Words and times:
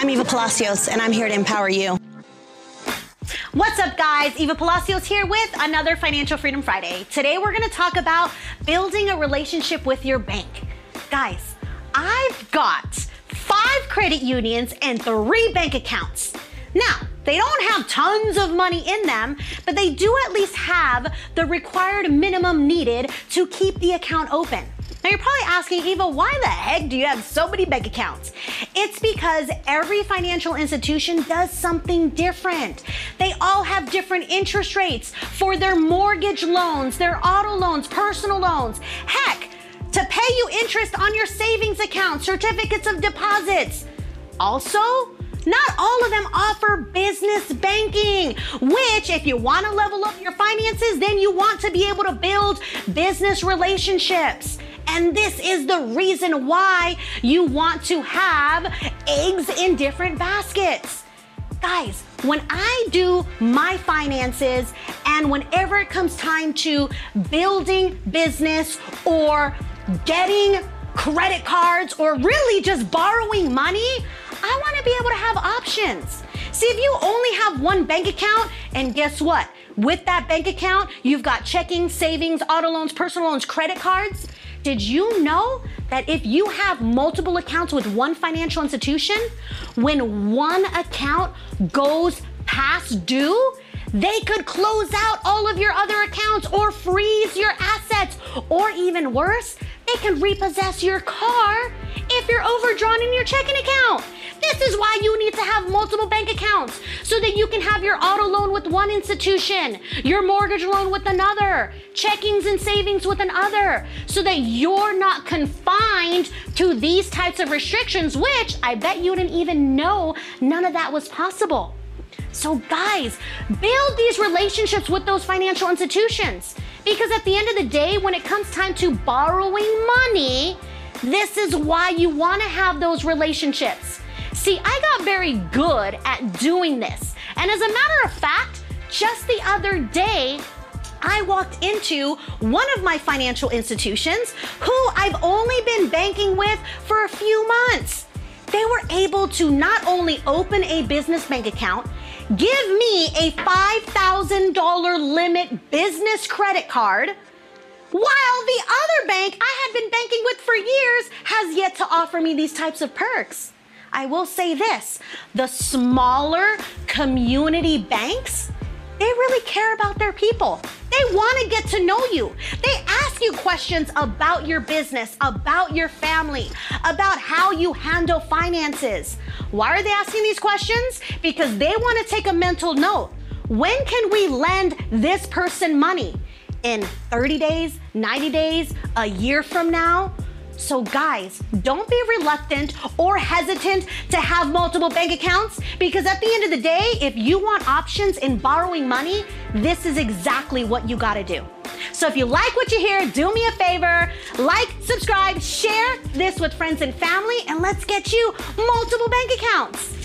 I'm 0.00 0.08
Eva 0.08 0.24
Palacios, 0.24 0.88
and 0.88 1.02
I'm 1.02 1.12
here 1.12 1.28
to 1.28 1.34
empower 1.34 1.68
you. 1.68 1.98
What's 3.52 3.78
up, 3.78 3.98
guys? 3.98 4.34
Eva 4.40 4.54
Palacios 4.54 5.04
here 5.04 5.26
with 5.26 5.50
another 5.58 5.94
Financial 5.94 6.38
Freedom 6.38 6.62
Friday. 6.62 7.04
Today, 7.10 7.36
we're 7.36 7.52
going 7.52 7.68
to 7.68 7.76
talk 7.76 7.98
about 7.98 8.30
building 8.64 9.10
a 9.10 9.18
relationship 9.18 9.84
with 9.84 10.06
your 10.06 10.18
bank. 10.18 10.48
Guys, 11.10 11.54
I've 11.94 12.50
got 12.50 12.94
five 13.28 13.82
credit 13.90 14.22
unions 14.22 14.72
and 14.80 15.02
three 15.02 15.52
bank 15.52 15.74
accounts. 15.74 16.32
Now, 16.74 17.02
they 17.24 17.36
don't 17.36 17.62
have 17.64 17.86
tons 17.86 18.38
of 18.38 18.52
money 18.52 18.82
in 18.88 19.02
them, 19.02 19.36
but 19.66 19.76
they 19.76 19.92
do 19.92 20.16
at 20.24 20.32
least 20.32 20.56
have 20.56 21.12
the 21.34 21.44
required 21.44 22.10
minimum 22.10 22.66
needed 22.66 23.10
to 23.32 23.46
keep 23.48 23.74
the 23.80 23.92
account 23.92 24.32
open. 24.32 24.64
Now 25.02 25.10
you're 25.10 25.18
probably 25.18 25.46
asking, 25.46 25.86
Eva, 25.86 26.08
why 26.08 26.36
the 26.42 26.48
heck 26.48 26.88
do 26.88 26.96
you 26.96 27.06
have 27.06 27.24
so 27.24 27.48
many 27.48 27.64
bank 27.64 27.86
accounts? 27.86 28.32
It's 28.74 28.98
because 28.98 29.48
every 29.66 30.02
financial 30.02 30.56
institution 30.56 31.22
does 31.22 31.50
something 31.50 32.10
different. 32.10 32.84
They 33.18 33.32
all 33.40 33.62
have 33.62 33.90
different 33.90 34.28
interest 34.28 34.76
rates 34.76 35.14
for 35.14 35.56
their 35.56 35.74
mortgage 35.74 36.44
loans, 36.44 36.98
their 36.98 37.18
auto 37.26 37.56
loans, 37.56 37.88
personal 37.88 38.38
loans. 38.38 38.78
Heck, 39.06 39.48
to 39.92 40.04
pay 40.10 40.34
you 40.36 40.48
interest 40.60 40.98
on 40.98 41.14
your 41.14 41.26
savings 41.26 41.80
account, 41.80 42.22
certificates 42.22 42.86
of 42.86 43.00
deposits. 43.00 43.86
Also, 44.38 44.78
not 45.46 45.74
all 45.78 46.04
of 46.04 46.10
them 46.10 46.26
offer 46.34 46.76
business 46.92 47.50
banking, 47.54 48.36
which, 48.60 49.08
if 49.08 49.26
you 49.26 49.38
want 49.38 49.64
to 49.64 49.72
level 49.72 50.04
up 50.04 50.20
your 50.20 50.32
finances, 50.32 50.98
then 50.98 51.18
you 51.18 51.32
want 51.34 51.60
to 51.60 51.70
be 51.70 51.88
able 51.88 52.04
to 52.04 52.12
build 52.12 52.60
business 52.92 53.42
relationships. 53.42 54.58
And 54.92 55.16
this 55.16 55.38
is 55.38 55.66
the 55.66 55.80
reason 55.96 56.46
why 56.46 56.96
you 57.22 57.44
want 57.44 57.84
to 57.84 58.02
have 58.02 58.72
eggs 59.06 59.48
in 59.60 59.76
different 59.76 60.18
baskets. 60.18 61.04
Guys, 61.62 62.02
when 62.24 62.42
I 62.50 62.88
do 62.90 63.24
my 63.38 63.76
finances 63.78 64.72
and 65.06 65.30
whenever 65.30 65.78
it 65.78 65.90
comes 65.90 66.16
time 66.16 66.52
to 66.54 66.88
building 67.30 68.00
business 68.10 68.78
or 69.04 69.54
getting 70.06 70.60
credit 70.94 71.44
cards 71.44 71.94
or 71.94 72.16
really 72.16 72.62
just 72.62 72.90
borrowing 72.90 73.54
money, 73.54 73.90
I 74.42 74.60
want 74.64 74.76
to 74.76 74.84
be 74.84 74.94
able 74.98 75.10
to 75.10 75.16
have 75.16 75.36
options. 75.36 76.22
See, 76.52 76.66
if 76.66 76.78
you 76.78 76.98
only 77.00 77.32
have 77.36 77.60
one 77.60 77.84
bank 77.84 78.08
account, 78.08 78.50
and 78.74 78.94
guess 78.94 79.20
what? 79.20 79.48
With 79.80 80.04
that 80.04 80.28
bank 80.28 80.46
account, 80.46 80.90
you've 81.02 81.22
got 81.22 81.46
checking, 81.46 81.88
savings, 81.88 82.42
auto 82.50 82.68
loans, 82.68 82.92
personal 82.92 83.30
loans, 83.30 83.46
credit 83.46 83.78
cards. 83.78 84.28
Did 84.62 84.82
you 84.82 85.22
know 85.22 85.62
that 85.88 86.06
if 86.06 86.26
you 86.26 86.50
have 86.50 86.82
multiple 86.82 87.38
accounts 87.38 87.72
with 87.72 87.86
one 87.86 88.14
financial 88.14 88.62
institution, 88.62 89.16
when 89.76 90.32
one 90.32 90.66
account 90.74 91.34
goes 91.72 92.20
past 92.44 93.06
due, 93.06 93.54
they 93.94 94.20
could 94.20 94.44
close 94.44 94.92
out 94.94 95.18
all 95.24 95.50
of 95.50 95.56
your 95.56 95.72
other 95.72 96.02
accounts 96.02 96.46
or 96.48 96.72
freeze 96.72 97.34
your 97.34 97.52
assets, 97.58 98.18
or 98.50 98.70
even 98.72 99.14
worse, 99.14 99.56
they 99.86 99.94
can 99.94 100.20
repossess 100.20 100.82
your 100.82 101.00
car 101.00 101.72
if 102.10 102.28
you're 102.28 102.44
overdrawn 102.44 103.02
in 103.02 103.14
your 103.14 103.24
checking 103.24 103.56
account. 103.56 104.04
This 104.40 104.60
is 104.62 104.78
why 104.78 104.98
you 105.02 105.18
need 105.18 105.34
to 105.34 105.42
have 105.42 105.70
multiple 105.70 106.06
bank 106.06 106.30
accounts 106.30 106.80
so 107.02 107.20
that 107.20 107.36
you 107.36 107.46
can 107.46 107.60
have 107.60 107.82
your 107.82 107.96
auto 107.96 108.26
loan 108.26 108.52
with 108.52 108.66
one 108.66 108.90
institution, 108.90 109.78
your 110.02 110.22
mortgage 110.26 110.64
loan 110.64 110.90
with 110.90 111.06
another, 111.06 111.72
checkings 111.94 112.46
and 112.46 112.60
savings 112.60 113.06
with 113.06 113.20
another, 113.20 113.86
so 114.06 114.22
that 114.22 114.38
you're 114.38 114.98
not 114.98 115.26
confined 115.26 116.30
to 116.54 116.74
these 116.74 117.10
types 117.10 117.40
of 117.40 117.50
restrictions, 117.50 118.16
which 118.16 118.56
I 118.62 118.74
bet 118.74 118.98
you 118.98 119.14
didn't 119.14 119.32
even 119.32 119.76
know 119.76 120.14
none 120.40 120.64
of 120.64 120.72
that 120.72 120.92
was 120.92 121.08
possible. 121.08 121.74
So, 122.32 122.56
guys, 122.68 123.18
build 123.60 123.96
these 123.96 124.18
relationships 124.18 124.88
with 124.88 125.04
those 125.04 125.24
financial 125.24 125.68
institutions. 125.68 126.54
Because 126.84 127.10
at 127.10 127.24
the 127.24 127.36
end 127.36 127.48
of 127.48 127.56
the 127.56 127.64
day, 127.64 127.98
when 127.98 128.14
it 128.14 128.24
comes 128.24 128.50
time 128.50 128.74
to 128.74 128.94
borrowing 128.94 129.86
money, 129.86 130.56
this 131.02 131.36
is 131.36 131.56
why 131.56 131.90
you 131.90 132.08
want 132.08 132.40
to 132.42 132.48
have 132.48 132.80
those 132.80 133.04
relationships. 133.04 134.00
See, 134.40 134.58
I 134.64 134.80
got 134.80 135.04
very 135.04 135.34
good 135.52 135.98
at 136.06 136.40
doing 136.40 136.80
this. 136.80 137.14
And 137.36 137.50
as 137.50 137.60
a 137.60 137.68
matter 137.68 138.04
of 138.06 138.12
fact, 138.12 138.64
just 138.90 139.26
the 139.26 139.38
other 139.44 139.80
day, 139.80 140.40
I 141.02 141.20
walked 141.20 141.62
into 141.62 142.16
one 142.40 142.66
of 142.74 142.82
my 142.82 142.96
financial 142.96 143.50
institutions 143.50 144.32
who 144.60 144.72
I've 144.96 145.22
only 145.22 145.60
been 145.66 145.90
banking 145.90 146.38
with 146.38 146.58
for 146.86 147.04
a 147.04 147.08
few 147.10 147.46
months. 147.46 148.06
They 148.46 148.64
were 148.64 148.80
able 148.88 149.28
to 149.28 149.50
not 149.50 149.86
only 149.86 150.22
open 150.26 150.64
a 150.64 150.86
business 150.86 151.26
bank 151.26 151.44
account, 151.44 151.86
give 152.34 152.68
me 152.78 153.08
a 153.08 153.32
$5,000 153.32 155.14
limit 155.14 155.70
business 155.70 156.26
credit 156.26 156.66
card, 156.66 157.10
while 157.90 158.40
the 158.46 158.62
other 158.62 159.06
bank 159.06 159.36
I 159.38 159.66
had 159.66 159.78
been 159.78 159.90
banking 159.90 160.20
with 160.24 160.38
for 160.38 160.54
years 160.54 161.10
has 161.24 161.54
yet 161.54 161.76
to 161.76 161.86
offer 161.90 162.22
me 162.22 162.32
these 162.32 162.54
types 162.54 162.80
of 162.80 162.94
perks. 162.94 163.52
I 163.92 164.06
will 164.06 164.26
say 164.26 164.54
this 164.54 164.98
the 165.34 165.46
smaller 165.46 166.56
community 166.86 167.78
banks, 167.78 168.50
they 168.98 169.06
really 169.06 169.44
care 169.44 169.74
about 169.74 169.98
their 169.98 170.12
people. 170.12 170.60
They 170.90 171.14
want 171.14 171.40
to 171.42 171.48
get 171.48 171.66
to 171.68 171.84
know 171.84 172.04
you. 172.06 172.34
They 172.62 172.84
ask 172.86 173.22
you 173.22 173.32
questions 173.32 173.90
about 173.96 174.46
your 174.46 174.60
business, 174.60 175.16
about 175.20 175.74
your 175.74 175.88
family, 175.88 176.48
about 176.84 177.18
how 177.18 177.50
you 177.52 177.72
handle 177.72 178.20
finances. 178.20 179.16
Why 179.50 179.68
are 179.78 179.82
they 179.82 179.90
asking 179.90 180.22
these 180.22 180.38
questions? 180.38 181.00
Because 181.22 181.56
they 181.58 181.72
want 181.76 182.06
to 182.06 182.14
take 182.14 182.26
a 182.26 182.32
mental 182.32 182.74
note. 182.74 183.10
When 183.48 183.84
can 183.86 184.10
we 184.10 184.28
lend 184.28 184.76
this 184.90 185.26
person 185.26 185.78
money? 185.78 186.14
In 186.62 186.82
30 187.10 187.38
days, 187.38 187.78
90 187.94 188.30
days, 188.30 188.74
a 188.96 189.06
year 189.06 189.42
from 189.42 189.70
now? 189.70 190.12
So, 190.60 190.82
guys, 190.82 191.42
don't 191.62 191.88
be 191.88 192.00
reluctant 192.18 192.74
or 192.98 193.16
hesitant 193.16 193.86
to 194.10 194.18
have 194.18 194.52
multiple 194.52 194.90
bank 194.90 195.10
accounts 195.10 195.58
because 195.78 196.04
at 196.04 196.20
the 196.20 196.26
end 196.26 196.44
of 196.44 196.50
the 196.50 196.60
day, 196.60 196.98
if 197.00 197.16
you 197.16 197.38
want 197.38 197.66
options 197.66 198.18
in 198.18 198.36
borrowing 198.36 198.86
money, 198.86 199.24
this 199.54 199.86
is 199.86 199.96
exactly 199.96 200.64
what 200.64 200.88
you 200.88 200.96
got 200.96 201.14
to 201.14 201.24
do. 201.24 201.44
So, 201.92 202.06
if 202.06 202.16
you 202.16 202.26
like 202.26 202.54
what 202.56 202.70
you 202.70 202.78
hear, 202.78 203.06
do 203.06 203.32
me 203.32 203.46
a 203.46 203.52
favor 203.52 204.12
like, 204.38 204.68
subscribe, 204.82 205.40
share 205.40 205.96
this 206.12 206.38
with 206.38 206.52
friends 206.52 206.82
and 206.82 206.94
family, 206.94 207.38
and 207.48 207.60
let's 207.60 207.86
get 207.86 208.12
you 208.12 208.34
multiple 208.56 209.08
bank 209.08 209.30
accounts. 209.40 209.99